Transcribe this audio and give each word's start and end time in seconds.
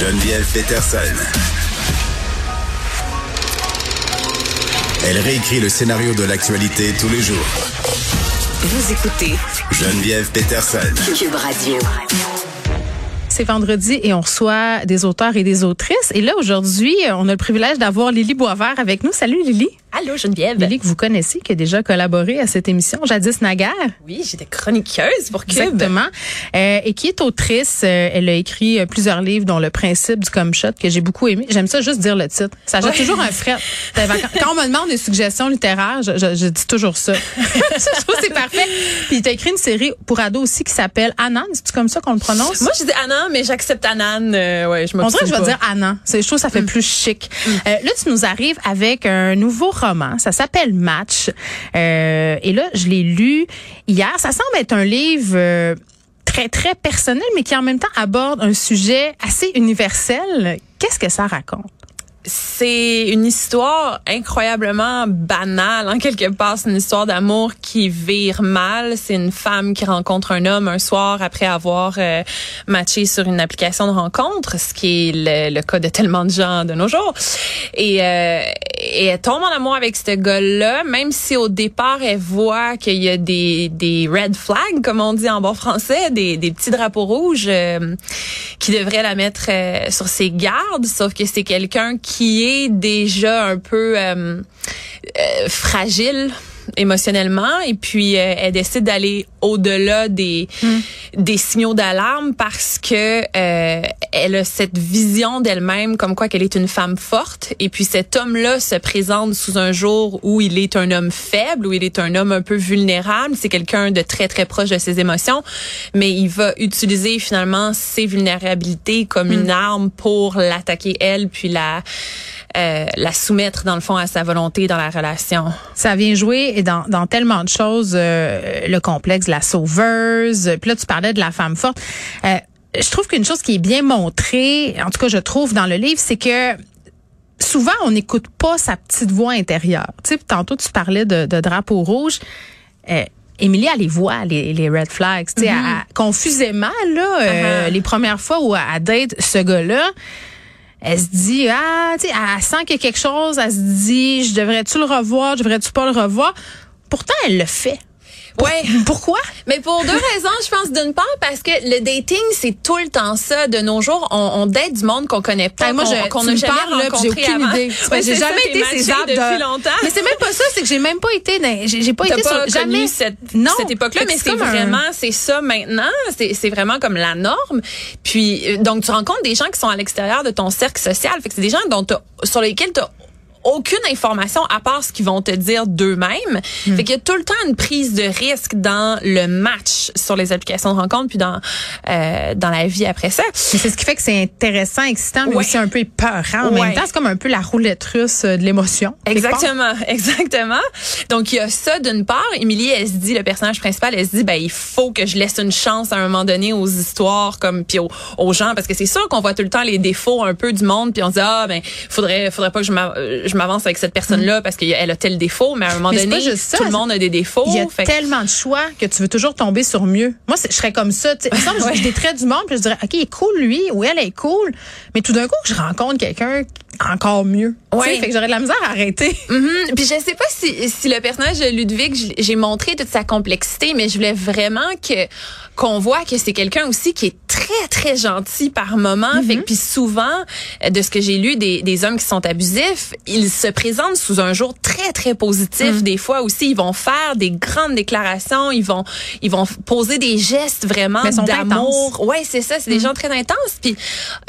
Geneviève 0.00 0.46
Peterson. 0.54 0.96
Elle 5.06 5.18
réécrit 5.18 5.60
le 5.60 5.68
scénario 5.68 6.14
de 6.14 6.22
l'actualité 6.22 6.94
tous 6.98 7.10
les 7.10 7.20
jours. 7.20 7.36
Vous 8.62 8.92
écoutez 8.92 9.34
Geneviève 9.70 10.30
Peterson. 10.30 10.78
Cube 11.14 11.34
Radio. 11.34 11.76
C'est 13.28 13.44
vendredi 13.44 14.00
et 14.02 14.14
on 14.14 14.22
reçoit 14.22 14.86
des 14.86 15.04
auteurs 15.04 15.36
et 15.36 15.44
des 15.44 15.64
autrices. 15.64 16.12
Et 16.14 16.22
là, 16.22 16.32
aujourd'hui, 16.38 16.96
on 17.10 17.28
a 17.28 17.32
le 17.32 17.36
privilège 17.36 17.76
d'avoir 17.76 18.10
Lily 18.10 18.32
Boisvert 18.32 18.78
avec 18.78 19.04
nous. 19.04 19.12
Salut 19.12 19.42
Lily. 19.44 19.68
Allô 20.00 20.16
Geneviève? 20.16 20.58
Lily 20.58 20.78
que 20.78 20.86
vous 20.86 20.94
connaissez, 20.96 21.40
qui 21.40 21.52
a 21.52 21.54
déjà 21.54 21.82
collaboré 21.82 22.40
à 22.40 22.46
cette 22.46 22.68
émission, 22.68 23.00
Jadis 23.04 23.40
Naguère? 23.42 23.70
Oui, 24.06 24.22
j'étais 24.24 24.46
chroniqueuse 24.46 25.30
pour 25.30 25.44
Cube. 25.44 25.58
Exactement. 25.58 26.06
Euh, 26.56 26.80
et 26.84 26.94
qui 26.94 27.08
est 27.08 27.20
autrice. 27.20 27.80
Euh, 27.84 28.08
elle 28.12 28.28
a 28.28 28.32
écrit 28.34 28.78
euh, 28.80 28.86
plusieurs 28.86 29.20
livres, 29.20 29.44
dont 29.44 29.58
Le 29.58 29.68
principe 29.70 30.20
du 30.24 30.30
comme 30.30 30.54
shot, 30.54 30.68
que 30.80 30.88
j'ai 30.88 31.00
beaucoup 31.02 31.28
aimé. 31.28 31.46
J'aime 31.50 31.66
ça 31.66 31.80
juste 31.82 31.98
dire 32.00 32.16
le 32.16 32.28
titre. 32.28 32.56
Ça 32.66 32.80
jette 32.80 32.92
Ouais. 32.92 32.96
toujours 32.96 33.20
un 33.20 33.30
fret. 33.30 33.56
Quand 33.94 34.52
on 34.52 34.54
me 34.54 34.66
demande 34.66 34.88
des 34.88 34.96
suggestions 34.96 35.48
littéraires, 35.48 36.02
je, 36.02 36.12
je- 36.16 36.34
je 36.34 36.46
dis 36.46 36.66
toujours 36.66 36.96
ça. 36.96 37.12
je 37.36 38.00
trouve 38.02 38.14
que 38.16 38.22
c'est 38.22 38.32
parfait. 38.32 38.66
Puis 39.08 39.20
tu 39.20 39.28
as 39.28 39.32
écrit 39.32 39.50
une 39.50 39.56
série 39.58 39.92
pour 40.06 40.18
ados 40.20 40.44
aussi 40.44 40.64
qui 40.64 40.72
s'appelle 40.72 41.12
Anan. 41.18 41.44
C'est 41.52 41.72
comme 41.72 41.88
ça 41.88 42.00
qu'on 42.00 42.14
le 42.14 42.18
prononce? 42.20 42.62
Moi, 42.62 42.72
je 42.78 42.84
dis 42.84 42.92
Anna, 43.04 43.28
mais 43.30 43.44
j'accepte 43.44 43.84
Anan. 43.84 44.32
Euh, 44.34 44.66
ouais, 44.66 44.86
je 44.86 44.96
On 44.96 45.06
dirait 45.08 45.20
que 45.24 45.26
je 45.26 45.34
vais 45.34 45.42
dire. 45.44 45.58
C'est- 46.04 46.22
Je 46.22 46.26
trouve 46.26 46.38
que 46.38 46.42
ça 46.42 46.48
fait 46.50 46.62
plus 46.62 46.82
chic. 46.82 47.30
Euh, 47.66 47.70
là, 47.84 47.90
tu 48.02 48.08
nous 48.08 48.24
arrives 48.24 48.56
avec 48.64 49.04
un 49.04 49.34
nouveau 49.36 49.70
roman. 49.70 49.89
Ça 50.18 50.32
s'appelle 50.32 50.74
Match. 50.74 51.30
Euh, 51.76 52.36
et 52.42 52.52
là, 52.52 52.64
je 52.74 52.88
l'ai 52.88 53.02
lu 53.02 53.46
hier. 53.86 54.12
Ça 54.18 54.32
semble 54.32 54.56
être 54.58 54.72
un 54.72 54.84
livre 54.84 55.32
euh, 55.34 55.74
très, 56.24 56.48
très 56.48 56.74
personnel, 56.74 57.22
mais 57.34 57.42
qui 57.42 57.56
en 57.56 57.62
même 57.62 57.78
temps 57.78 57.88
aborde 57.96 58.42
un 58.42 58.54
sujet 58.54 59.14
assez 59.24 59.50
universel. 59.54 60.58
Qu'est-ce 60.78 60.98
que 60.98 61.10
ça 61.10 61.26
raconte? 61.26 61.70
C'est 62.22 63.08
une 63.08 63.24
histoire 63.24 64.02
incroyablement 64.06 65.06
banale, 65.08 65.88
en 65.88 65.98
quelque 65.98 66.30
part. 66.30 66.58
C'est 66.58 66.68
une 66.68 66.76
histoire 66.76 67.06
d'amour 67.06 67.52
qui 67.62 67.88
vire 67.88 68.42
mal. 68.42 68.98
C'est 68.98 69.14
une 69.14 69.32
femme 69.32 69.72
qui 69.72 69.86
rencontre 69.86 70.32
un 70.32 70.44
homme 70.44 70.68
un 70.68 70.78
soir 70.78 71.22
après 71.22 71.46
avoir 71.46 71.94
euh, 71.96 72.22
matché 72.66 73.06
sur 73.06 73.26
une 73.26 73.40
application 73.40 73.86
de 73.86 73.92
rencontre, 73.98 74.60
ce 74.60 74.74
qui 74.74 75.08
est 75.08 75.12
le, 75.14 75.54
le 75.54 75.62
cas 75.62 75.78
de 75.78 75.88
tellement 75.88 76.26
de 76.26 76.30
gens 76.30 76.66
de 76.66 76.74
nos 76.74 76.88
jours. 76.88 77.14
Et, 77.72 78.02
euh, 78.02 78.42
et 78.92 79.06
elle 79.06 79.20
tombe 79.20 79.42
en 79.42 79.54
amour 79.54 79.74
avec 79.74 79.96
ce 79.96 80.14
gars-là, 80.14 80.84
même 80.84 81.12
si 81.12 81.36
au 81.36 81.48
départ, 81.48 82.02
elle 82.02 82.18
voit 82.18 82.76
qu'il 82.76 82.96
y 82.96 83.08
a 83.08 83.16
des, 83.16 83.68
des 83.68 84.08
red 84.08 84.34
flags, 84.34 84.82
comme 84.82 85.00
on 85.00 85.14
dit 85.14 85.28
en 85.30 85.40
bon 85.40 85.54
français, 85.54 86.10
des, 86.10 86.36
des 86.36 86.50
petits 86.52 86.70
drapeaux 86.70 87.04
rouges 87.04 87.46
euh, 87.48 87.94
qui 88.58 88.72
devraient 88.72 89.02
la 89.02 89.14
mettre 89.14 89.46
euh, 89.48 89.90
sur 89.90 90.08
ses 90.08 90.30
gardes, 90.30 90.86
sauf 90.86 91.14
que 91.14 91.24
c'est 91.24 91.44
quelqu'un 91.44 91.98
qui 91.98 92.44
est 92.44 92.68
déjà 92.68 93.46
un 93.46 93.58
peu 93.58 93.98
euh, 93.98 94.40
euh, 95.18 95.48
fragile 95.48 96.30
émotionnellement 96.76 97.60
et 97.66 97.74
puis 97.74 98.16
euh, 98.16 98.34
elle 98.36 98.52
décide 98.52 98.84
d'aller 98.84 99.26
au-delà 99.40 100.08
des 100.08 100.48
des 101.16 101.36
signaux 101.36 101.74
d'alarme 101.74 102.34
parce 102.34 102.78
que 102.78 103.20
euh, 103.36 103.82
elle 104.12 104.36
a 104.36 104.44
cette 104.44 104.76
vision 104.76 105.40
d'elle-même 105.40 105.96
comme 105.96 106.14
quoi 106.14 106.28
qu'elle 106.28 106.42
est 106.42 106.54
une 106.54 106.68
femme 106.68 106.96
forte 106.96 107.54
et 107.58 107.68
puis 107.68 107.84
cet 107.84 108.16
homme-là 108.16 108.60
se 108.60 108.74
présente 108.76 109.34
sous 109.34 109.58
un 109.58 109.72
jour 109.72 110.20
où 110.22 110.40
il 110.40 110.58
est 110.58 110.76
un 110.76 110.90
homme 110.90 111.10
faible 111.10 111.66
où 111.66 111.72
il 111.72 111.84
est 111.84 111.98
un 111.98 112.14
homme 112.14 112.32
un 112.32 112.42
peu 112.42 112.56
vulnérable. 112.56 113.34
C'est 113.36 113.48
quelqu'un 113.48 113.90
de 113.90 114.02
très 114.02 114.28
très 114.28 114.46
proche 114.46 114.70
de 114.70 114.78
ses 114.78 115.00
émotions 115.00 115.42
mais 115.94 116.12
il 116.12 116.28
va 116.28 116.52
utiliser 116.58 117.18
finalement 117.18 117.72
ses 117.72 118.06
vulnérabilités 118.06 119.06
comme 119.06 119.32
une 119.32 119.50
arme 119.50 119.90
pour 119.90 120.36
l'attaquer 120.36 120.96
elle 121.00 121.28
puis 121.28 121.48
la 121.48 121.82
euh, 122.56 122.86
la 122.96 123.12
soumettre 123.12 123.62
dans 123.64 123.76
le 123.76 123.80
fond 123.80 123.94
à 123.94 124.08
sa 124.08 124.24
volonté 124.24 124.66
dans 124.66 124.76
la 124.76 124.90
relation. 124.90 125.44
Ça 125.74 125.94
vient 125.94 126.16
jouer 126.16 126.59
et 126.60 126.62
dans, 126.62 126.84
dans 126.88 127.06
tellement 127.06 127.42
de 127.44 127.48
choses, 127.48 127.92
euh, 127.94 128.66
le 128.68 128.78
complexe 128.80 129.26
de 129.26 129.30
la 129.32 129.40
sauveuse. 129.40 130.52
Puis 130.60 130.68
là, 130.70 130.76
tu 130.76 130.86
parlais 130.86 131.12
de 131.12 131.20
la 131.20 131.30
femme 131.32 131.56
forte. 131.56 131.80
Euh, 132.24 132.36
je 132.80 132.88
trouve 132.90 133.08
qu'une 133.08 133.24
chose 133.24 133.42
qui 133.42 133.56
est 133.56 133.58
bien 133.58 133.82
montrée, 133.82 134.76
en 134.84 134.90
tout 134.90 135.00
cas, 135.00 135.08
je 135.08 135.18
trouve 135.18 135.52
dans 135.54 135.66
le 135.66 135.76
livre, 135.76 135.98
c'est 136.00 136.16
que 136.16 136.52
souvent, 137.40 137.72
on 137.84 137.90
n'écoute 137.90 138.26
pas 138.38 138.58
sa 138.58 138.76
petite 138.76 139.10
voix 139.10 139.32
intérieure. 139.32 139.90
Tu 140.04 140.10
sais, 140.10 140.18
tantôt, 140.18 140.56
tu 140.56 140.70
parlais 140.70 141.04
de, 141.04 141.26
de 141.26 141.40
drapeau 141.40 141.82
rouge. 141.82 142.20
Euh, 142.88 143.02
Émilie, 143.38 143.68
elle 143.72 143.80
les 143.80 143.88
voit, 143.88 144.24
les, 144.26 144.52
les 144.52 144.68
red 144.68 144.88
flags. 144.90 145.26
Tu 145.34 145.42
sais, 145.44 145.48
elle- 145.48 145.94
confusément, 145.94 146.68
là, 146.94 147.22
euh, 147.22 147.68
Uh-huh. 147.68 147.72
les 147.72 147.80
premières 147.80 148.20
fois 148.20 148.38
où 148.42 148.54
elle 148.54 148.82
date 148.84 149.14
ce 149.18 149.38
gars-là, 149.38 149.82
elle 150.80 150.98
se 150.98 151.06
dit, 151.06 151.48
ah, 151.48 151.94
tu 151.98 152.06
sais, 152.06 152.14
elle 152.14 152.42
sent 152.42 152.64
qu'il 152.66 152.76
y 152.76 152.78
a 152.78 152.82
quelque 152.82 152.98
chose, 152.98 153.38
elle 153.38 153.52
se 153.52 153.58
dit, 153.58 154.24
je 154.24 154.34
devrais-tu 154.34 154.78
le 154.78 154.84
revoir, 154.84 155.36
je 155.36 155.42
devrais-tu 155.42 155.72
pas 155.72 155.90
le 155.90 155.98
revoir? 155.98 156.34
Pourtant, 156.88 157.14
elle 157.26 157.38
le 157.38 157.44
fait. 157.44 157.78
Ouais. 158.40 158.62
Pourquoi? 158.86 159.18
Mais 159.46 159.60
pour 159.60 159.82
deux 159.84 159.90
raisons, 160.14 160.28
je 160.44 160.48
pense 160.50 160.70
d'une 160.72 160.94
part 160.94 161.04
parce 161.20 161.42
que 161.42 161.50
le 161.64 161.80
dating 161.80 162.18
c'est 162.32 162.62
tout 162.62 162.76
le 162.76 162.88
temps 162.88 163.16
ça 163.16 163.48
de 163.48 163.58
nos 163.58 163.80
jours. 163.82 164.06
On, 164.10 164.42
on 164.42 164.46
date 164.46 164.72
du 164.74 164.84
monde 164.84 165.08
qu'on 165.08 165.22
connaît 165.22 165.48
pas, 165.48 165.72
moi, 165.72 165.84
je, 165.84 166.08
qu'on 166.08 166.24
n'a 166.24 166.36
jamais 166.36 166.52
puis 166.66 166.74
rencontré 166.74 167.02
j'ai 167.02 167.08
aucune 167.32 167.42
avant. 167.42 167.52
idée. 167.54 167.72
Ouais, 167.90 168.02
j'ai 168.02 168.14
jamais 168.16 168.42
été 168.48 168.64
ces 168.64 168.90
arbres 168.90 169.06
depuis 169.06 169.16
de... 169.38 169.42
longtemps. 169.42 169.70
Mais 169.82 169.90
c'est 169.92 170.02
même 170.02 170.14
pas 170.20 170.32
ça, 170.32 170.44
c'est 170.54 170.60
que 170.62 170.66
j'ai 170.68 170.78
même 170.78 171.00
pas 171.00 171.08
été 171.14 171.40
j'ai, 171.66 171.92
pas 171.92 172.04
T'as 172.06 172.14
été 172.14 172.22
pas 172.22 172.46
sur, 172.46 172.60
jamais. 172.60 172.86
cette, 172.86 173.16
non. 173.34 173.50
cette 173.56 173.70
époque-là, 173.70 174.02
mais 174.06 174.16
c'est 174.16 174.30
comme 174.30 174.42
un- 174.42 174.50
vraiment, 174.50 174.90
c'est 174.92 175.12
ça 175.12 175.40
maintenant. 175.40 175.82
C'est 176.16 176.34
c'est 176.34 176.50
vraiment 176.50 176.78
comme 176.78 176.94
la 176.94 177.14
norme. 177.14 177.60
Puis, 178.02 178.42
euh, 178.46 178.56
donc, 178.58 178.84
tu 178.84 178.90
rencontres 178.90 179.22
des 179.22 179.34
gens 179.34 179.46
qui 179.52 179.58
sont 179.58 179.68
à 179.68 179.76
l'extérieur 179.76 180.22
de 180.22 180.30
ton 180.30 180.50
cercle 180.50 180.80
social. 180.80 181.12
Fait 181.22 181.28
que 181.28 181.34
c'est 181.34 181.40
des 181.40 181.50
gens 181.50 181.58
dont 181.70 181.84
t'as- 181.84 182.02
sur 182.24 182.40
lesquels 182.40 182.72
tu 182.72 182.80
aucune 183.44 183.78
information 183.90 184.42
à 184.46 184.60
part 184.60 184.84
ce 184.84 184.92
qu'ils 184.92 185.04
vont 185.06 185.22
te 185.22 185.30
dire 185.30 185.66
d'eux-mêmes. 185.66 186.40
Hmm. 186.66 186.76
Fait 186.76 186.84
qu'il 186.84 186.90
y 186.94 186.98
a 186.98 187.00
tout 187.00 187.16
le 187.16 187.24
temps 187.24 187.34
une 187.46 187.56
prise 187.56 187.94
de 187.94 188.02
risque 188.02 188.54
dans 188.54 188.98
le 189.02 189.26
match 189.26 189.90
sur 189.96 190.16
les 190.16 190.32
applications 190.32 190.74
de 190.74 190.80
rencontre 190.80 191.08
puis 191.08 191.18
dans 191.18 191.40
euh, 191.88 192.34
dans 192.34 192.50
la 192.50 192.66
vie 192.66 192.86
après 192.86 193.10
ça. 193.10 193.22
C'est 193.34 193.58
ce 193.58 193.76
qui 193.76 193.84
fait 193.84 193.94
que 193.94 194.02
c'est 194.02 194.22
intéressant, 194.22 194.82
excitant, 194.82 195.24
mais 195.28 195.36
Ouais. 195.36 195.44
aussi 195.44 195.56
un 195.58 195.68
peu 195.68 195.78
épeurant 195.80 196.48
en 196.48 196.52
Ouais. 196.52 196.60
même 196.60 196.74
temps. 196.74 196.82
C'est 196.86 196.92
comme 196.94 197.06
un 197.06 197.16
peu 197.16 197.28
la 197.28 197.40
roulette 197.40 197.82
russe 197.84 198.24
euh, 198.24 198.36
de 198.36 198.42
l'émotion. 198.42 198.94
Exactement, 199.06 199.72
exactement. 199.88 200.60
Donc 201.08 201.32
il 201.32 201.36
y 201.36 201.38
a 201.40 201.48
ça 201.48 201.78
d'une 201.78 202.04
part. 202.04 202.22
Émilie, 202.36 202.68
elle 202.70 202.86
se 202.86 202.92
dit, 202.92 203.14
le 203.14 203.22
personnage 203.22 203.60
principal, 203.60 203.94
elle 203.96 204.06
se 204.08 204.16
dit, 204.16 204.24
ben 204.24 204.40
il 204.40 204.50
faut 204.50 204.90
que 204.92 205.06
je 205.06 205.16
laisse 205.16 205.38
une 205.38 205.52
chance 205.52 205.92
à 205.92 205.96
un 205.96 206.02
moment 206.08 206.24
donné 206.24 206.52
aux 206.52 206.66
histoires 206.68 207.38
comme 207.38 207.64
puis 207.64 207.78
aux, 207.78 207.88
aux 208.18 208.32
gens 208.32 208.52
parce 208.54 208.66
que 208.66 208.74
c'est 208.74 208.86
sûr 208.86 209.08
qu'on 209.08 209.20
voit 209.20 209.34
tout 209.34 209.42
le 209.42 209.48
temps 209.50 209.62
les 209.62 209.78
défauts 209.78 210.24
un 210.24 210.34
peu 210.34 210.52
du 210.52 210.64
monde 210.64 210.92
puis 210.92 211.02
on 211.02 211.08
se 211.08 211.14
dit 211.14 211.20
ah 211.22 211.46
ben 211.48 211.60
faudrait 211.88 212.30
faudrait 212.30 212.50
pas 212.50 212.60
que 212.60 212.66
je 212.66 213.29
je 213.30 213.36
m'avance 213.36 213.64
avec 213.66 213.78
cette 213.78 213.94
personne 213.94 214.22
là 214.22 214.42
parce 214.42 214.56
qu'elle 214.56 214.90
a 214.90 214.96
tel 214.96 215.16
défaut 215.18 215.54
mais 215.54 215.66
à 215.66 215.70
un 215.70 215.74
moment 215.74 215.90
Mais 215.90 216.06
donné 216.06 216.36
ça, 216.36 216.58
tout 216.58 216.64
le 216.64 216.70
monde 216.70 216.90
a 216.90 216.98
des 216.98 217.08
défauts. 217.10 217.44
Il 217.46 217.54
y 217.54 217.58
a 217.60 217.66
Fait 217.68 217.84
tellement 217.84 218.22
de 218.22 218.28
choix 218.28 218.64
que 218.78 218.86
tu 218.86 219.02
veux 219.02 219.08
toujours 219.08 219.34
tomber 219.34 219.62
sur 219.64 219.84
mieux. 219.84 220.14
Moi, 220.28 220.36
je 220.48 220.54
serais 220.54 220.72
comme 220.72 220.92
ça. 220.92 221.14
Il 221.24 221.34
me 221.36 221.40
semble 221.42 221.58
que 221.60 221.64
Ouais. 221.64 221.74
je 221.76 221.82
détrais 221.82 222.14
du 222.14 222.26
monde, 222.26 222.42
puis 222.46 222.56
je 222.56 222.62
dirais, 222.62 222.76
OK, 222.82 222.90
il 222.94 223.00
est 223.02 223.10
cool, 223.10 223.38
lui, 223.38 223.60
ou 223.72 223.84
elle 223.84 223.98
est 223.98 224.10
cool. 224.14 224.52
Mais 224.94 225.00
tout 225.02 225.12
d'un 225.12 225.26
coup, 225.28 225.34
je 225.44 225.54
rencontre 225.54 225.98
quelqu'un 225.98 226.42
encore 226.92 227.24
mieux. 227.24 227.54
Ouais. 227.74 227.98
Fait 228.00 228.06
que 228.08 228.12
j'aurais 228.12 228.26
de 228.26 228.30
la 228.30 228.40
misère 228.40 228.56
à 228.64 228.70
arrêter. 228.70 229.16
Mhm. 229.28 229.74
Puis 229.76 229.84
je 229.84 229.94
sais 230.02 230.14
pas 230.14 230.24
si, 230.30 230.68
si 230.70 230.88
le 230.88 231.00
personnage 231.00 231.38
de 231.38 231.48
Ludwig, 231.50 232.14
j'ai 232.18 232.36
montré 232.36 232.74
toute 232.74 232.88
sa 232.88 233.04
complexité, 233.04 233.74
mais 233.74 233.88
je 233.88 233.94
voulais 233.94 234.12
vraiment 234.14 234.60
que 234.82 235.06
qu'on 235.56 235.78
voit 235.78 236.04
que 236.06 236.16
c'est 236.16 236.32
quelqu'un 236.32 236.66
aussi 236.68 236.94
qui 236.94 237.06
est 237.06 237.16
très 237.28 237.68
très 237.70 237.94
gentil 237.96 238.48
par 238.48 238.78
moment. 238.78 239.22
Fait 239.26 239.36
que 239.36 239.42
puis 239.42 239.56
souvent 239.56 240.24
de 240.68 240.80
ce 240.80 240.90
que 240.90 241.02
j'ai 241.02 241.18
lu 241.18 241.36
des, 241.36 241.60
des 241.62 241.84
hommes 241.84 241.98
qui 241.98 242.06
sont 242.06 242.24
abusifs, 242.24 242.94
ils 243.06 243.19
se 243.28 243.48
présentent 243.48 243.96
sous 243.96 244.20
un 244.20 244.32
jour 244.32 244.54
très 244.62 244.92
très 244.92 245.14
positif. 245.14 245.82
Des 245.82 245.96
fois 245.96 246.22
aussi, 246.22 246.50
ils 246.50 246.56
vont 246.56 246.72
faire 246.72 247.16
des 247.16 247.32
grandes 247.32 247.74
déclarations, 247.74 248.50
ils 248.52 248.64
vont 248.64 248.84
ils 249.22 249.30
vont 249.30 249.44
poser 249.66 249.98
des 249.98 250.16
gestes 250.18 250.66
vraiment 250.66 251.02
ils 251.04 251.16
d'amour. 251.24 252.06
Ouais, 252.06 252.22
c'est 252.24 252.42
ça, 252.42 252.56
c'est 252.60 252.70
des 252.70 252.80
gens 252.80 252.94
très 252.94 253.10
intenses. 253.10 253.58
Puis 253.60 253.76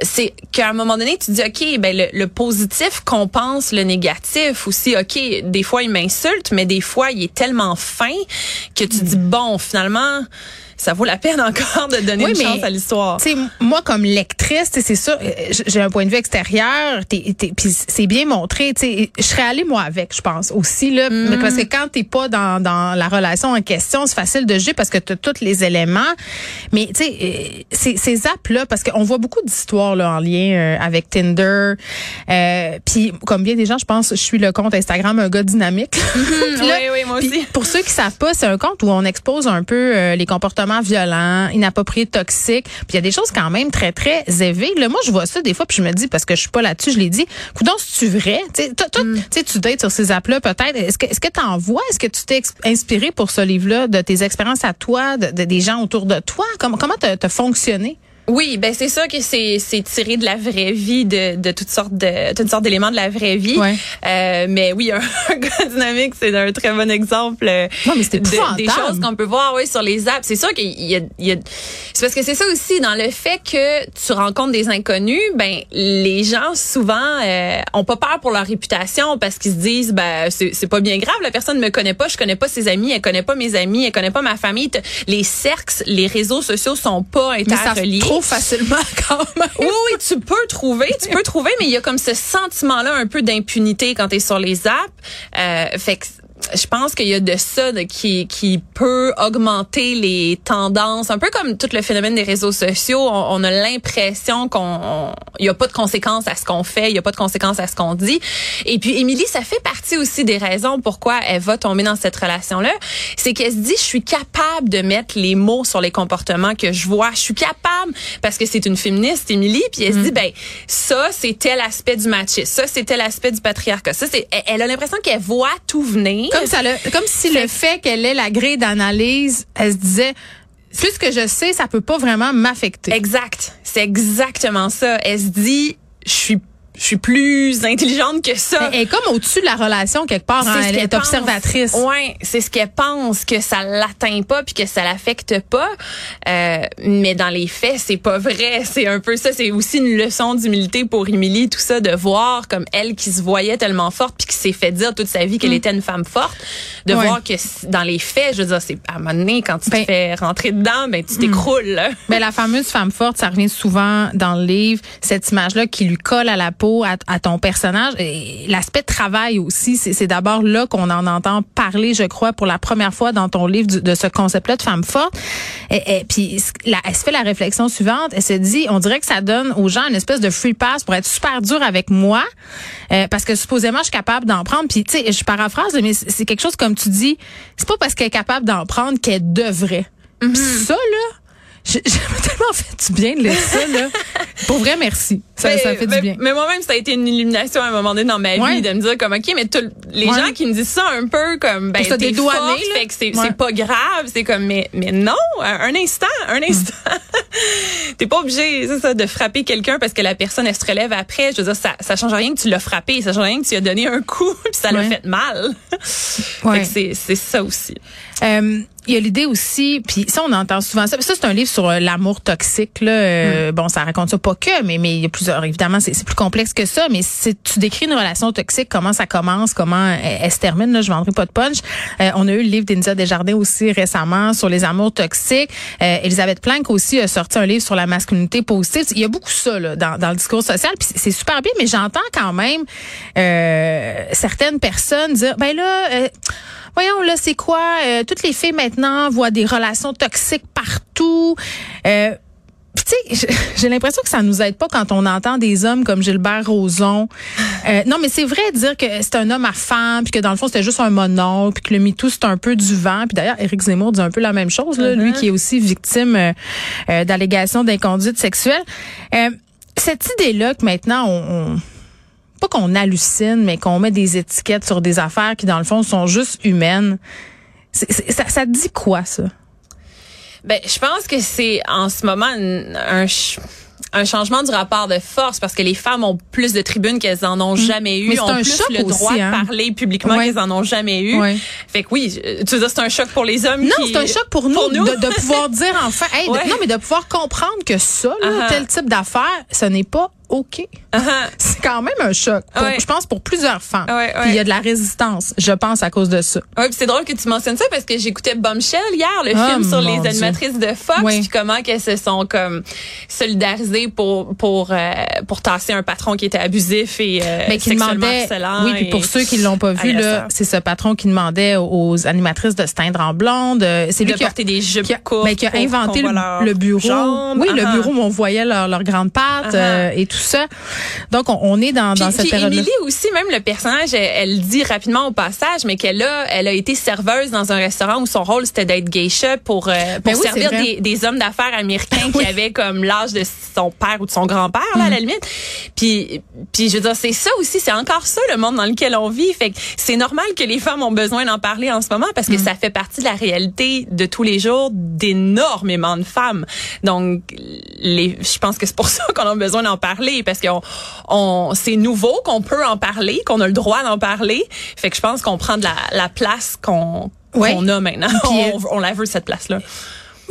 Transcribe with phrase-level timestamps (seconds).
[0.02, 4.68] c'est qu'à un moment donné, tu dis ok, ben le, le positif compense le négatif
[4.68, 4.96] aussi.
[4.98, 8.16] Ok, des fois il m'insulte, mais des fois il est tellement fin
[8.76, 10.22] que tu dis bon, finalement.
[10.82, 13.18] Ça vaut la peine encore de donner Oui, une mais, chance à l'histoire.
[13.60, 15.30] Moi, comme lectrice, c'est ça, euh,
[15.68, 17.36] j'ai un point de vue extérieur, puis
[17.88, 18.74] c'est bien montré.
[18.82, 20.92] Je serais allée, moi, avec, je pense, aussi.
[20.92, 21.40] Là, Mm.
[21.42, 24.74] Parce que quand t'es pas dans, dans la relation en question, c'est facile de juger
[24.74, 26.00] parce que tu as tous les éléments.
[26.72, 30.54] Mais tu sais, euh, ces, ces apps-là, parce qu'on voit beaucoup d'histoires là, en lien
[30.54, 31.74] euh, avec Tinder.
[32.30, 35.44] Euh, puis, comme bien des gens, je pense, je suis le compte Instagram, un gars
[35.44, 35.96] dynamique.
[35.98, 36.04] Là,
[36.62, 37.46] oui, oui, moi aussi.
[37.54, 40.26] pour ceux qui savent pas, c'est un compte où on expose un peu euh, les
[40.26, 42.66] comportements comportements violents, inappropriés, toxiques.
[42.66, 44.72] Puis il y a des choses quand même très, très élevées.
[44.78, 46.50] Là, moi, je vois ça des fois, puis je me dis, parce que je suis
[46.50, 47.26] pas là-dessus, je l'ai dit,
[47.56, 48.42] coudonc, c'est-tu vrai?
[48.54, 49.16] Tu sais, Mm.
[49.16, 50.76] tu sais, tu dates sur ces apps-là peut-être.
[50.76, 51.82] Est-ce que est-ce que t'en vois?
[51.90, 55.44] Est-ce que tu t'es inspiré pour ce livre-là de tes expériences à toi, de, de-
[55.46, 56.46] des gens autour de toi?
[56.60, 57.98] Comment comment t'as fonctionné?
[58.32, 61.70] Oui, ben c'est sûr que c'est c'est tiré de la vraie vie, de, de toutes
[61.70, 63.58] sortes de toutes sortes d'éléments de la vraie vie.
[63.58, 63.76] Ouais.
[64.06, 65.00] Euh, mais oui, un,
[65.30, 67.46] un gars dynamique, c'est un très bon exemple.
[67.48, 70.22] euh, Non, mais c'est de- des choses qu'on peut voir oui sur les apps.
[70.24, 71.36] C'est sûr qu'il y a, il y a
[71.94, 75.60] c'est parce que c'est ça aussi dans le fait que tu rencontres des inconnus, ben
[75.72, 80.30] les gens souvent euh, ont pas peur pour leur réputation parce qu'ils se disent ben
[80.30, 82.92] c'est c'est pas bien grave, la personne me connaît pas, je connais pas ses amis,
[82.92, 84.72] elle connaît pas mes amis, elle connaît pas ma famille.
[85.08, 88.00] Les cercles, les réseaux sociaux sont pas interreliés.
[88.22, 88.76] Facilement
[89.08, 89.50] quand même.
[89.60, 92.94] Oui, oui, tu peux trouver, tu peux trouver, mais il y a comme ce sentiment-là
[92.94, 94.78] un peu d'impunité quand tu es sur les apps.
[95.38, 96.06] Euh, fait que
[96.54, 101.18] je pense qu'il y a de ça de, qui qui peut augmenter les tendances, un
[101.18, 103.00] peu comme tout le phénomène des réseaux sociaux.
[103.00, 106.90] On, on a l'impression qu'on il y a pas de conséquences à ce qu'on fait,
[106.90, 108.20] il y a pas de conséquences à ce qu'on dit.
[108.66, 112.16] Et puis Émilie, ça fait partie aussi des raisons pourquoi elle va tomber dans cette
[112.16, 112.72] relation-là,
[113.18, 116.72] c'est qu'elle se dit je suis capable de mettre les mots sur les comportements que
[116.72, 120.12] je vois, je suis capable parce que c'est une féministe Émilie, puis elle se dit
[120.12, 120.32] ben
[120.68, 124.44] ça c'est tel aspect du machisme, ça c'est tel aspect du patriarcat, ça c'est elle,
[124.48, 126.30] elle a l'impression qu'elle voit tout venir.
[126.32, 130.14] Comme ça, le- comme si le fait qu'elle ait la grille d'analyse, elle se disait,
[130.78, 132.94] plus que je sais, ça peut pas vraiment m'affecter.
[132.94, 133.54] Exact.
[133.64, 134.98] C'est exactement ça.
[135.04, 136.38] Elle se dit, je suis,
[136.78, 138.70] je suis plus intelligente que ça.
[138.72, 140.48] Elle est comme au-dessus de la relation quelque part.
[140.48, 140.56] hein.
[140.66, 141.00] Elle qu'elle est pense.
[141.08, 141.74] observatrice.
[141.74, 145.70] Ouais, c'est ce qu'elle pense que ça l'atteint pas puis que ça l'affecte pas.
[146.28, 148.64] Euh, mais dans les faits, c'est pas vrai.
[148.66, 149.32] C'est un peu ça.
[149.34, 153.22] C'est aussi une leçon d'humilité pour Émilie, tout ça, de voir comme elle qui se
[153.22, 156.06] voyait tellement forte puis qui s'est fait dire toute sa vie qu'elle était une femme
[156.06, 156.38] forte,
[156.86, 156.98] de Mm.
[156.98, 157.06] Ouais.
[157.06, 157.34] voir que
[157.68, 159.86] dans les faits, je veux dire, c'est à un moment donné quand tu Ben- te
[159.86, 161.66] fais rentrer dedans, ben tu t'écroules.
[161.66, 161.90] là.
[162.10, 165.98] Mais la fameuse femme forte, ça revient souvent dans le livre, cette image-là qui lui
[165.98, 167.94] colle à la peau, à, à ton personnage.
[167.98, 172.60] Et L'aspect travail aussi, c'est d'abord là qu'on en entend parler, je crois, pour la
[172.60, 175.14] première fois dans ton livre du- de ce concept-là de femme forte.
[175.72, 178.12] Et, et puis, la- elle se fait la réflexion suivante.
[178.14, 180.84] Elle se dit, on dirait que ça donne aux gens une espèce de free pass
[180.84, 182.24] pour être super dur avec moi,
[182.92, 184.68] euh, parce que supposément je suis capable d'en prendre.
[184.70, 187.18] Puis, tu sais, je paraphrase, mais c'est quelque chose comme tu dis,
[187.58, 189.86] c'est pas parce qu'elle est capable d'en prendre qu'elle devrait.
[190.20, 191.16] Puis ça, là,
[191.64, 193.88] j'ai tellement fait du bien de lire ça, là.
[194.48, 195.22] Pour vrai, merci.
[195.36, 196.16] Ça, Mais- ça fait mais, du bien.
[196.20, 198.56] Mais moi-même, ça a été une illumination à un moment donné dans ma Ouais.
[198.56, 199.60] vie de me dire comme ok, mais tout-
[199.92, 200.14] les Ouais.
[200.16, 203.32] gens qui me disent ça un peu comme ben t'es forte, fait que c'est Ouais.
[203.32, 206.74] pas grave, c'est comme mais mais non, un instant, un instant.
[207.98, 210.94] T'es pas obligé, c'est ça, de frapper quelqu'un parce que la personne elle se relève
[210.94, 211.32] après.
[211.32, 213.46] Je veux dire, ça ça change rien que tu l'as frappé, ça change rien que
[213.46, 215.52] tu lui as donné un coup puis ça l'a fait mal.
[216.44, 216.64] Ouais.
[216.66, 217.76] Fait que c'est ça aussi.
[218.24, 220.98] Euh, il y a l'idée aussi, puis ça on entend souvent ça.
[221.02, 222.92] Ça c'est un livre sur euh, l'amour toxique là.
[222.92, 223.04] Hmm.
[223.06, 225.44] Euh, Bon, ça raconte ça pas que, mais mais il y a plusieurs.
[225.44, 226.88] Évidemment, c'est plus complexe que ça.
[226.90, 230.72] Mais c'est tu décris une relation toxique, comment ça commence, comment elle, elle se termine.
[230.72, 231.58] Là, je vendrai pas de punch.
[232.00, 235.50] Euh, on a eu le livre d'India Desjardins aussi récemment sur les amours toxiques.
[235.82, 238.86] Euh, Elisabeth Planck aussi a sorti un livre sur la masculinité positive.
[238.92, 240.72] Il y a beaucoup ça là, dans, dans le discours social.
[240.80, 242.62] Puis c'est- super bien, mais j'entends quand même
[243.18, 245.88] euh, certaines personnes dire, ben là.
[245.94, 246.08] euh,
[246.74, 247.60] Voyons, là, c'est quoi?
[247.86, 251.36] Euh, toutes les filles maintenant voient des relations toxiques partout.
[251.86, 252.16] Euh,
[252.76, 253.28] tu sais,
[253.58, 257.10] j'ai l'impression que ça nous aide pas quand on entend des hommes comme Gilbert Rozon.
[257.68, 260.20] Euh, non, mais c'est vrai de dire que c'est un homme à femme, puis que
[260.20, 262.76] dans le fond c'était juste un monon, puis que le MeToo c'est un peu du
[262.76, 263.04] vent.
[263.08, 265.60] Puis d'ailleurs, Éric Zemmour dit un peu la même chose, là, lui qui est aussi
[265.60, 266.34] victime euh,
[266.90, 268.62] euh, d'allégations d'inconduite sexuelle.
[269.14, 269.30] Euh,
[269.78, 271.60] cette idée-là que maintenant on- on
[272.40, 275.84] pas qu'on hallucine, mais qu'on met des étiquettes sur des affaires qui, dans le fond,
[275.84, 276.98] sont juste humaines.
[277.72, 277.86] Ça,
[278.28, 279.26] ça te dit quoi, ça?
[280.44, 283.40] Ben, je pense que c'est en ce moment un, un ch-
[283.94, 287.26] un changement du rapport de force parce que les femmes ont plus de tribunes qu'elles
[287.26, 288.10] en ont jamais eu, Mm.
[288.10, 289.32] Mais c'est ont un plus choc le droit aussi, hein.
[289.42, 290.28] de parler publiquement Ouais.
[290.28, 291.20] qu'elles en ont jamais eu.
[291.20, 291.38] Ouais.
[291.68, 293.98] Fait que oui, tu veux dire c'est un choc pour les hommes Non, qui- c'est
[294.00, 297.08] un choc pour nous, De, de pouvoir dire enfin, hey, de- non, mais de pouvoir
[297.10, 298.48] comprendre que ça, là, Uh-huh.
[298.50, 300.66] tel type d'affaires, ce n'est pas OK.
[300.94, 301.30] Uh-huh.
[301.38, 302.44] C'est quand même un choc.
[302.54, 302.78] pour- Ouais.
[302.80, 303.86] Je pense pour plusieurs femmes.
[303.90, 304.44] Ouais, Puis il y a ouais.
[304.44, 306.42] de la résistance, je pense, à cause de ça.
[306.58, 309.50] Ouais, puis c'est drôle que tu mentionnes ça parce que j'écoutais Bombshell hier, le Oh,
[309.50, 310.10] film sur les Dieu.
[310.10, 311.20] animatrices de Fox, Oui.
[311.22, 312.62] puis comment qu'elles se sont comme
[313.08, 314.92] solidarisées pour pour euh,
[315.28, 318.28] pour tasser un patron qui était abusif et euh, mais qui sexuellement demandait
[318.66, 322.08] oui puis pour ceux qui l'ont pas vu là c'est ce patron qui demandait aux
[322.08, 324.86] animatrices de se teindre en blonde Euh, c'est lui de qui a, porter des jupes
[324.86, 327.38] qui a, courtes ben, qui a inventé le, bureau jambes.
[327.40, 327.74] oui le Uh-huh.
[327.74, 329.56] bureau où on voyait leurs leurs grandes pattes Uh-huh.
[329.56, 330.46] euh, et tout ça
[331.12, 332.58] Donc, on, on est dans, Puis, dans cette puis période-là.
[332.62, 336.48] Émilie aussi, même le personnage, elle, elle dit rapidement au passage, mais qu'elle a, elle
[336.48, 340.04] a été serveuse dans un restaurant où son rôle c'était d'être geisha pour, euh, pour
[340.14, 343.24] Ben oui, servir des, des hommes d'affaires américains qui avaient comme l'âge de
[343.56, 344.92] son père ou de son grand-père là, à Mm.
[344.92, 345.28] la limite.
[345.76, 346.22] Puis,
[346.52, 349.10] puis je veux dire, c'est ça aussi, c'est encore ça le monde dans lequel on
[349.10, 349.32] vit.
[349.34, 352.28] Fait que c'est normal que les femmes ont besoin d'en parler en ce moment parce
[352.28, 352.44] que Mm.
[352.44, 356.46] ça fait partie de la réalité de tous les jours d'énormément de femmes.
[356.84, 357.22] Donc,
[357.80, 360.62] les, je pense que c'est pour ça qu'on a besoin d'en parler parce qu'on,
[361.08, 364.44] on, c'est nouveau qu'on peut en parler, qu'on a le droit d'en parler.
[364.76, 367.54] Fait que je pense qu'on prend de la, la place qu'on Ouais.
[367.54, 368.10] qu'on a maintenant.
[368.24, 369.60] Puis, on, on la veut cette place-là.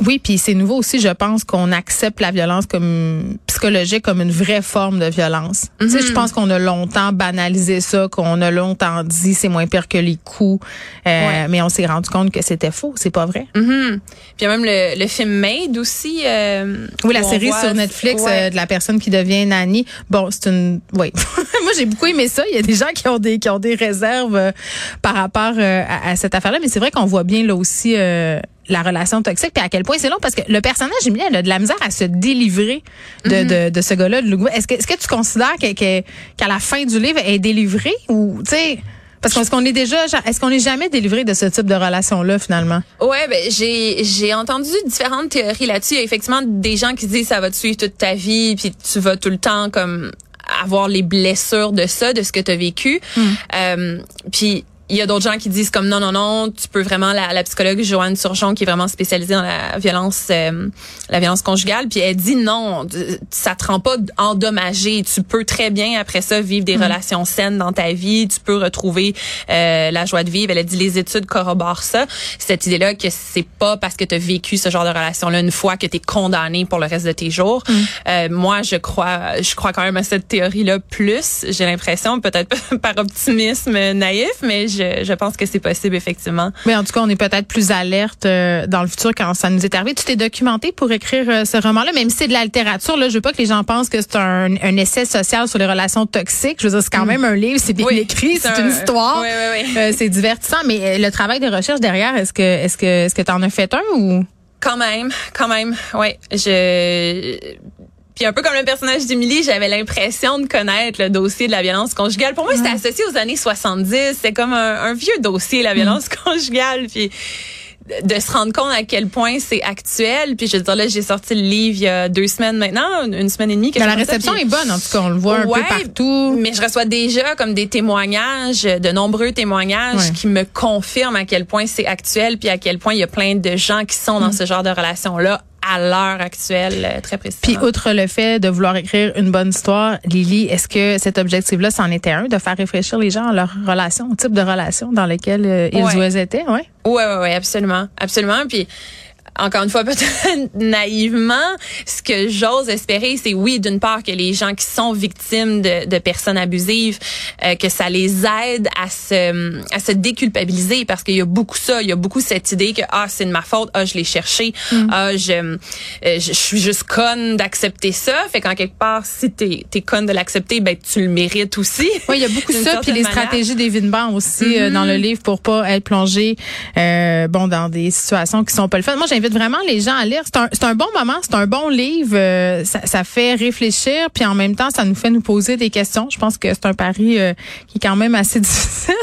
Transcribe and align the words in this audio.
Oui, 0.06 0.18
puis 0.22 0.38
c'est 0.38 0.54
nouveau 0.54 0.76
aussi, 0.76 0.98
je 1.00 1.08
pense 1.08 1.44
qu'on 1.44 1.72
accepte 1.72 2.20
la 2.20 2.30
violence 2.30 2.66
comme 2.66 3.36
psychologique 3.46 4.02
comme 4.02 4.20
une 4.22 4.30
vraie 4.30 4.62
forme 4.62 4.98
de 4.98 5.06
violence. 5.06 5.66
Tu 5.80 5.90
sais, 5.90 6.00
je 6.00 6.12
pense 6.12 6.32
qu'on 6.32 6.48
a 6.50 6.58
longtemps 6.58 7.12
banalisé 7.12 7.80
ça, 7.80 8.08
qu'on 8.10 8.40
a 8.40 8.50
longtemps 8.50 9.04
dit 9.04 9.34
c'est 9.34 9.48
moins 9.48 9.66
pire 9.66 9.88
que 9.88 9.98
les 9.98 10.16
coups, 10.24 10.64
euh, 11.06 11.28
Ouais. 11.28 11.48
mais 11.48 11.60
on 11.62 11.68
s'est 11.68 11.84
rendu 11.86 12.08
compte 12.08 12.30
que 12.30 12.42
c'était 12.42 12.70
faux, 12.70 12.94
c'est 12.96 13.10
pas 13.10 13.26
vrai. 13.26 13.46
Mhm. 13.54 14.00
Puis 14.00 14.26
il 14.40 14.44
y 14.44 14.46
a 14.46 14.50
même 14.50 14.64
le, 14.64 14.98
le 14.98 15.06
film 15.06 15.30
Made 15.30 15.76
aussi. 15.76 16.22
euh, 16.24 16.86
Oui, 17.04 17.12
la 17.12 17.22
série 17.22 17.48
voit- 17.48 17.60
sur 17.60 17.74
Netflix 17.74 18.22
Ouais. 18.22 18.46
euh, 18.46 18.50
de 18.50 18.56
la 18.56 18.66
personne 18.66 18.98
qui 18.98 19.10
devient 19.10 19.44
nanny. 19.46 19.84
Bon, 20.08 20.28
c'est 20.30 20.48
une 20.48 20.80
oui. 20.94 21.12
Moi, 21.62 21.72
j'ai 21.76 21.84
beaucoup 21.86 22.06
aimé 22.06 22.28
ça. 22.28 22.42
Il 22.50 22.56
y 22.56 22.58
a 22.58 22.62
des 22.62 22.74
gens 22.74 22.86
qui 22.94 23.06
ont 23.08 23.18
des 23.18 23.38
qui 23.38 23.48
ont 23.50 23.58
des 23.58 23.74
réserves 23.74 24.36
euh, 24.36 24.52
par 25.02 25.14
rapport 25.14 25.52
euh, 25.58 25.82
à, 25.86 26.10
à 26.10 26.16
cette 26.16 26.34
affaire-là, 26.34 26.58
mais 26.62 26.68
c'est 26.68 26.78
vrai 26.80 26.90
qu'on 26.90 27.04
voit 27.06 27.24
bien 27.24 27.44
là 27.44 27.54
aussi 27.54 27.94
euh, 27.96 28.40
la 28.72 28.82
relation 28.82 29.22
toxique 29.22 29.52
puis 29.54 29.64
à 29.64 29.68
quel 29.68 29.82
point 29.82 29.96
c'est 29.98 30.08
long 30.08 30.18
parce 30.20 30.34
que 30.34 30.42
le 30.48 30.60
personnage 30.60 31.06
Emilie, 31.06 31.24
elle 31.28 31.36
a 31.36 31.42
de 31.42 31.48
la 31.48 31.58
misère 31.58 31.76
à 31.80 31.90
se 31.90 32.04
délivrer 32.04 32.82
de, 33.24 33.30
Mm-hmm. 33.30 33.46
de, 33.66 33.70
de 33.70 33.80
ce 33.80 33.94
gars-là 33.94 34.22
de 34.22 34.26
Lugo. 34.28 34.48
Est-ce 34.48 34.66
que 34.66 34.74
est-ce 34.74 34.86
que 34.86 34.98
tu 34.98 35.06
considères 35.08 35.56
qu'à 35.56 36.48
la 36.48 36.58
fin 36.58 36.84
du 36.84 36.98
livre 36.98 37.18
elle 37.24 37.34
est 37.34 37.38
délivrée 37.38 37.94
ou 38.08 38.40
tu 38.44 38.50
sais 38.50 38.78
parce 39.22 39.34
qu'on 39.34 39.42
est-ce 39.42 39.50
qu'on 39.50 39.64
est 39.66 39.72
déjà 39.72 39.98
est-ce 40.26 40.40
qu'on 40.40 40.48
est 40.48 40.60
jamais 40.60 40.88
délivré 40.88 41.24
de 41.24 41.34
ce 41.34 41.44
type 41.46 41.66
de 41.66 41.74
relation 41.74 42.22
là 42.22 42.38
finalement? 42.38 42.80
Ouais, 43.00 43.28
ben 43.28 43.38
j'ai 43.50 44.02
j'ai 44.02 44.32
entendu 44.32 44.70
différentes 44.86 45.28
théories 45.28 45.66
là-dessus. 45.66 45.94
Il 45.94 45.98
y 45.98 46.00
a 46.00 46.04
effectivement 46.04 46.40
des 46.46 46.76
gens 46.78 46.94
qui 46.94 47.06
disent 47.06 47.28
ça 47.28 47.40
va 47.40 47.50
te 47.50 47.56
suivre 47.56 47.76
toute 47.76 47.98
ta 47.98 48.14
vie, 48.14 48.56
puis 48.56 48.72
tu 48.72 48.98
vas 48.98 49.16
tout 49.18 49.28
le 49.28 49.36
temps 49.36 49.68
comme 49.68 50.10
avoir 50.62 50.88
les 50.88 51.02
blessures 51.02 51.72
de 51.72 51.86
ça, 51.86 52.12
de 52.14 52.22
ce 52.22 52.32
que 52.32 52.40
tu 52.40 52.50
as 52.50 52.56
vécu. 52.56 53.00
Euh, 53.54 53.98
puis 54.32 54.64
il 54.90 54.96
y 54.96 55.02
a 55.02 55.06
d'autres 55.06 55.30
gens 55.30 55.38
qui 55.38 55.48
disent 55.48 55.70
comme 55.70 55.88
non 55.88 56.00
non 56.00 56.12
non, 56.12 56.50
tu 56.50 56.68
peux 56.68 56.82
vraiment 56.82 57.12
la, 57.12 57.32
la 57.32 57.42
psychologue 57.44 57.82
Joanne 57.82 58.16
Surgeon 58.16 58.54
qui 58.54 58.64
est 58.64 58.66
vraiment 58.66 58.88
spécialisée 58.88 59.34
dans 59.34 59.42
la 59.42 59.78
violence 59.78 60.26
euh, 60.30 60.68
la 61.08 61.20
violence 61.20 61.42
conjugale, 61.42 61.88
puis 61.88 62.00
elle 62.00 62.16
dit 62.16 62.36
non, 62.36 62.86
ça 63.30 63.54
te 63.54 63.66
rend 63.66 63.80
pas 63.80 63.96
endommagé, 64.16 65.02
tu 65.02 65.22
peux 65.22 65.44
très 65.44 65.70
bien 65.70 65.98
après 66.00 66.20
ça 66.20 66.40
vivre 66.40 66.64
des 66.64 66.76
relations 66.76 67.24
saines 67.24 67.58
dans 67.58 67.72
ta 67.72 67.92
vie, 67.92 68.28
tu 68.28 68.40
peux 68.40 68.56
retrouver 68.56 69.14
euh, 69.48 69.90
la 69.90 70.06
joie 70.06 70.24
de 70.24 70.30
vivre. 70.30 70.50
Elle 70.50 70.58
a 70.58 70.62
dit 70.62 70.76
les 70.76 70.98
études 70.98 71.26
corroborent 71.26 71.82
ça, 71.82 72.06
cette 72.38 72.66
idée-là 72.66 72.94
que 72.94 73.08
c'est 73.10 73.46
pas 73.58 73.76
parce 73.76 73.96
que 73.96 74.04
tu 74.04 74.14
as 74.14 74.18
vécu 74.18 74.56
ce 74.56 74.70
genre 74.70 74.84
de 74.84 74.88
relation-là 74.88 75.40
une 75.40 75.52
fois 75.52 75.76
que 75.76 75.86
tu 75.86 75.96
es 75.96 76.00
condamné 76.00 76.64
pour 76.64 76.78
le 76.78 76.86
reste 76.86 77.06
de 77.06 77.12
tes 77.12 77.30
jours. 77.30 77.62
Euh, 78.08 78.28
moi, 78.30 78.62
je 78.62 78.76
crois 78.76 79.40
je 79.40 79.54
crois 79.54 79.72
quand 79.72 79.82
même 79.82 79.96
à 79.96 80.02
cette 80.02 80.28
théorie-là 80.28 80.78
plus, 80.78 81.44
j'ai 81.48 81.64
l'impression 81.64 82.20
peut-être 82.20 82.76
par 82.82 82.96
optimisme 82.96 83.72
naïf, 83.92 84.30
mais 84.42 84.68
je, 84.68 84.79
je 85.04 85.12
pense 85.14 85.36
que 85.36 85.46
c'est 85.46 85.58
possible 85.60 85.96
effectivement. 85.96 86.50
Mais 86.66 86.74
en 86.76 86.84
tout 86.84 86.92
cas, 86.92 87.00
on 87.02 87.08
est 87.08 87.16
peut-être 87.16 87.46
plus 87.46 87.70
alerte 87.70 88.26
euh, 88.26 88.66
dans 88.66 88.82
le 88.82 88.88
futur 88.88 89.10
quand 89.16 89.34
ça 89.34 89.50
nous 89.50 89.64
est 89.64 89.74
arrivé. 89.74 89.94
Tu 89.94 90.04
t'es 90.04 90.16
documenté 90.16 90.72
pour 90.72 90.90
écrire 90.92 91.24
euh, 91.28 91.44
ce 91.44 91.56
roman-là, 91.56 91.92
même 91.92 92.10
si 92.10 92.16
c'est 92.16 92.28
de 92.28 92.32
la 92.32 92.44
littérature. 92.44 92.96
Là, 92.96 93.08
je 93.08 93.14
veux 93.14 93.20
pas 93.20 93.32
que 93.32 93.38
les 93.38 93.46
gens 93.46 93.62
pensent 93.64 93.88
que 93.88 94.00
c'est 94.00 94.16
un, 94.16 94.54
un 94.62 94.76
essai 94.76 95.04
social 95.04 95.48
sur 95.48 95.58
les 95.58 95.66
relations 95.66 96.06
toxiques. 96.06 96.58
Je 96.60 96.68
veux 96.68 96.72
dire, 96.74 96.82
c'est 96.82 96.92
quand 96.96 97.06
même 97.06 97.24
un 97.24 97.34
livre, 97.34 97.60
c'est 97.62 97.72
bien 97.72 97.86
Mm. 97.86 97.88
Oui, 97.88 97.98
écrit, 97.98 98.38
c'est 98.38 98.48
une 98.58 98.66
un- 98.66 98.68
histoire, 98.70 99.20
oui, 99.22 99.28
oui, 99.28 99.62
oui. 99.66 99.74
Euh, 99.78 99.92
c'est 99.96 100.08
divertissant. 100.08 100.58
Mais 100.66 100.78
euh, 100.82 100.98
le 100.98 101.10
travail 101.10 101.40
de 101.40 101.46
recherche 101.48 101.80
derrière, 101.80 102.14
est-ce 102.16 102.32
que 102.32 102.42
est-ce 102.42 102.76
que 102.76 102.86
est-ce 102.86 103.14
que 103.14 103.22
t'en 103.22 103.40
as 103.42 103.50
fait 103.50 103.72
un 103.74 103.80
ou? 103.96 104.24
Quand 104.60 104.76
même, 104.76 105.10
quand 105.32 105.48
même. 105.48 105.74
Ouais, 105.94 106.18
je 106.30 107.38
puis 108.14 108.26
un 108.26 108.32
peu 108.32 108.42
comme 108.42 108.54
le 108.54 108.64
personnage 108.64 109.06
d'Émilie, 109.06 109.42
j'avais 109.42 109.68
l'impression 109.68 110.38
de 110.38 110.46
connaître 110.46 111.00
le 111.02 111.10
dossier 111.10 111.46
de 111.46 111.52
la 111.52 111.62
violence 111.62 111.94
conjugale. 111.94 112.34
Pour 112.34 112.44
moi, 112.44 112.54
c'était 112.56 112.68
associé 112.70 113.04
aux 113.12 113.16
années 113.16 113.36
70. 113.36 114.18
C'est 114.20 114.32
comme 114.32 114.52
un, 114.52 114.74
un 114.82 114.94
vieux 114.94 115.18
dossier, 115.20 115.62
la 115.62 115.74
violence 115.74 116.08
conjugale. 116.24 116.86
Puis 116.92 117.10
de 118.04 118.20
se 118.20 118.30
rendre 118.30 118.52
compte 118.52 118.70
à 118.72 118.84
quel 118.84 119.08
point 119.08 119.38
c'est 119.40 119.62
actuel. 119.62 120.36
Puis 120.36 120.46
je 120.46 120.58
veux 120.58 120.62
dire, 120.62 120.76
là, 120.76 120.86
j'ai 120.86 121.02
sorti 121.02 121.34
le 121.34 121.40
livre 121.40 121.76
il 121.76 121.82
y 121.82 121.88
a 121.88 122.08
deux 122.08 122.28
semaines 122.28 122.56
maintenant, 122.56 122.86
une, 123.10 123.28
semaine 123.28 123.50
et 123.50 123.56
demie. 123.56 123.72
Ben, 123.72 123.80
la 123.84 123.92
ça, 123.92 123.96
réception 123.96 124.32
puis- 124.34 124.42
est 124.42 124.44
bonne 124.44 124.70
en 124.70 124.78
tout 124.78 124.88
cas, 124.92 125.00
on 125.00 125.08
le 125.08 125.16
voit 125.16 125.38
un 125.38 125.46
peu 125.46 125.60
partout. 125.68 126.36
Mais 126.38 126.52
je 126.52 126.62
reçois 126.62 126.84
déjà 126.84 127.34
comme 127.34 127.52
des 127.52 127.66
témoignages, 127.68 128.62
de 128.62 128.92
nombreux 128.92 129.32
témoignages 129.32 129.96
Ouais. 129.96 130.12
qui 130.14 130.28
me 130.28 130.44
confirment 130.44 131.16
à 131.16 131.24
quel 131.24 131.46
point 131.46 131.66
c'est 131.66 131.86
actuel, 131.86 132.38
puis 132.38 132.48
à 132.48 132.58
quel 132.58 132.78
point 132.78 132.94
il 132.94 133.00
y 133.00 133.02
a 133.02 133.08
plein 133.08 133.34
de 133.34 133.56
gens 133.56 133.84
qui 133.84 133.96
sont 133.96 134.20
Mm. 134.20 134.22
dans 134.22 134.32
ce 134.32 134.46
genre 134.46 134.62
de 134.62 134.70
relation-là 134.70 135.42
à 135.74 135.78
l'heure 135.78 136.20
actuelle, 136.20 136.84
euh, 136.84 137.00
très 137.00 137.16
Puis 137.18 137.30
précisément. 137.30 137.64
outre 137.64 137.92
le 137.92 138.06
fait 138.06 138.38
de 138.40 138.48
vouloir 138.48 138.76
écrire 138.76 139.12
une 139.16 139.30
bonne 139.30 139.50
histoire, 139.50 139.98
Lily, 140.04 140.46
est-ce 140.46 140.68
que 140.68 140.98
cet 140.98 141.18
objectif-là, 141.18 141.70
c'en 141.70 141.90
était 141.90 142.10
un, 142.12 142.24
de 142.24 142.38
faire 142.38 142.56
réfléchir 142.56 142.98
les 142.98 143.10
gens 143.10 143.28
à 143.28 143.32
leur 143.32 143.50
relation, 143.66 144.08
au 144.10 144.14
type 144.14 144.32
de 144.32 144.40
relation 144.40 144.92
dans 144.92 145.06
lequel 145.06 145.44
euh, 145.46 145.68
ils 145.72 145.82
Ouais. 145.84 146.20
étaient, 146.20 146.44
ouais? 146.48 146.68
Ouais, 146.86 147.04
ouais, 147.06 147.18
ouais, 147.18 147.34
absolument, 147.34 147.88
absolument. 147.98 148.42
Puis 148.48 148.66
encore 149.38 149.62
une 149.62 149.70
fois, 149.70 149.84
peut-être 149.90 150.54
naïvement, 150.54 151.34
ce 151.86 152.02
que 152.02 152.28
j'ose 152.28 152.68
espérer, 152.68 153.16
c'est 153.22 153.34
oui, 153.34 153.60
d'une 153.60 153.80
part 153.80 154.02
que 154.02 154.12
les 154.12 154.34
gens 154.34 154.54
qui 154.54 154.64
sont 154.64 154.92
victimes 154.92 155.62
de, 155.62 155.86
de 155.86 155.98
personnes 155.98 156.38
abusives, 156.38 156.98
euh, 157.44 157.54
que 157.54 157.68
ça 157.68 157.88
les 157.88 158.24
aide 158.24 158.68
à 158.80 158.88
se, 158.88 159.74
à 159.74 159.78
se 159.78 159.92
déculpabiliser, 159.92 160.84
parce 160.84 161.02
qu'il 161.02 161.16
y 161.16 161.20
a 161.20 161.24
beaucoup 161.24 161.56
ça, 161.56 161.82
il 161.82 161.88
y 161.88 161.92
a 161.92 161.96
beaucoup 161.96 162.20
cette 162.20 162.52
idée 162.52 162.72
que 162.72 162.82
ah 162.90 163.06
c'est 163.08 163.24
de 163.24 163.30
ma 163.30 163.42
faute, 163.42 163.70
ah 163.74 163.84
je 163.84 163.94
l'ai 163.94 164.04
cherché, 164.04 164.52
ah 164.90 165.16
je, 165.16 165.32
euh, 165.32 165.56
je, 166.04 166.32
suis 166.32 166.58
juste 166.58 166.84
conne 166.84 167.36
d'accepter 167.36 167.92
ça. 167.92 168.14
Fait 168.32 168.40
qu'en 168.40 168.54
quelque 168.54 168.78
part, 168.78 169.04
si 169.04 169.30
t'es 169.30 169.64
es 169.74 169.80
conne 169.80 170.06
de 170.06 170.12
l'accepter, 170.12 170.60
ben 170.60 170.76
tu 170.76 171.00
le 171.00 171.08
mérites 171.08 171.58
aussi. 171.58 171.88
Oui, 172.08 172.16
il 172.16 172.22
y 172.22 172.24
a 172.24 172.28
beaucoup 172.28 172.52
ça, 172.64 172.80
puis 172.82 172.92
les 172.92 173.02
manière. 173.02 173.10
stratégies 173.10 173.54
d'évitement 173.54 174.12
aussi 174.12 174.58
euh, 174.58 174.70
dans 174.70 174.84
le 174.84 174.96
livre 174.96 175.22
pour 175.22 175.40
pas 175.40 175.70
être 175.70 175.84
plongé 175.84 176.36
euh, 176.76 177.28
bon 177.28 177.48
dans 177.48 177.68
des 177.68 177.90
situations 177.90 178.44
qui 178.44 178.54
sont 178.54 178.68
pas 178.68 178.76
le 178.76 178.82
fun. 178.82 178.96
Moi, 178.96 179.06
j'invite 179.20 179.36
vraiment 179.36 179.58
les 179.66 179.80
gens 179.80 179.94
à 179.94 180.04
lire. 180.04 180.22
C'est 180.24 180.36
un, 180.36 180.48
un 180.68 180.74
bon 180.74 180.86
moment, 180.96 181.18
c'est 181.22 181.34
un 181.34 181.46
bon 181.46 181.68
livre. 181.68 182.14
euh, 182.14 182.64
ça, 182.64 183.04
fait 183.04 183.34
réfléchir, 183.34 184.08
puis 184.12 184.24
en 184.24 184.34
même 184.34 184.54
temps, 184.56 184.70
ça 184.70 184.84
nous 184.84 184.94
fait 184.94 185.10
nous 185.10 185.20
poser 185.20 185.56
des 185.56 185.70
questions. 185.70 186.08
Je 186.10 186.18
pense 186.18 186.38
que 186.38 186.48
c'est 186.48 186.66
un 186.66 186.74
pari 186.74 187.18
euh, 187.18 187.34
qui 187.66 187.78
est 187.78 187.80
quand 187.80 187.96
même 187.96 188.14
assez 188.14 188.40
difficile 188.40 188.94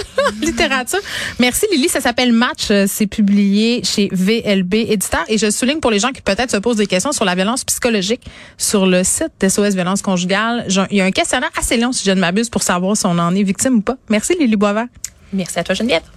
littérature. 0.42 1.00
Merci 1.40 1.66
Lily, 1.72 1.90
ça 1.90 2.02
s'appelle 2.02 2.32
Match. 2.32 2.70
euh, 2.72 2.86
C'est 2.88 3.08
publié 3.08 3.82
chez 3.84 4.10
VLB 4.12 4.74
Éditeur. 4.74 5.24
Et 5.28 5.38
je 5.38 5.50
souligne 5.52 5.80
pour 5.80 5.92
les 5.92 6.00
gens 6.00 6.12
qui 6.12 6.22
peut-être 6.22 6.52
se 6.52 6.58
posent 6.58 6.78
des 6.78 6.88
questions 6.88 7.12
sur 7.12 7.26
la 7.26 7.36
violence 7.36 7.64
psychologique 7.64 8.22
sur 8.58 8.86
le 8.88 9.04
site 9.04 9.32
d'SOS 9.40 9.76
Violence 9.76 10.02
Conjugale. 10.02 10.66
Il 10.92 10.98
y 10.98 11.02
a 11.02 11.06
un 11.06 11.12
questionnaire 11.12 11.52
assez 11.58 11.78
long, 11.78 11.92
si 11.92 12.06
je 12.06 12.12
ne 12.12 12.20
m'abuse, 12.20 12.50
pour 12.50 12.64
savoir 12.64 12.98
si 12.98 13.06
on 13.06 13.18
en 13.18 13.36
est 13.36 13.44
victime 13.44 13.76
ou 13.76 13.82
pas. 13.82 13.98
Merci 14.10 14.36
Lily 14.40 14.56
Boisvert. 14.56 14.88
Merci 15.34 15.60
à 15.60 15.64
toi 15.64 15.76
Geneviève. 15.76 16.17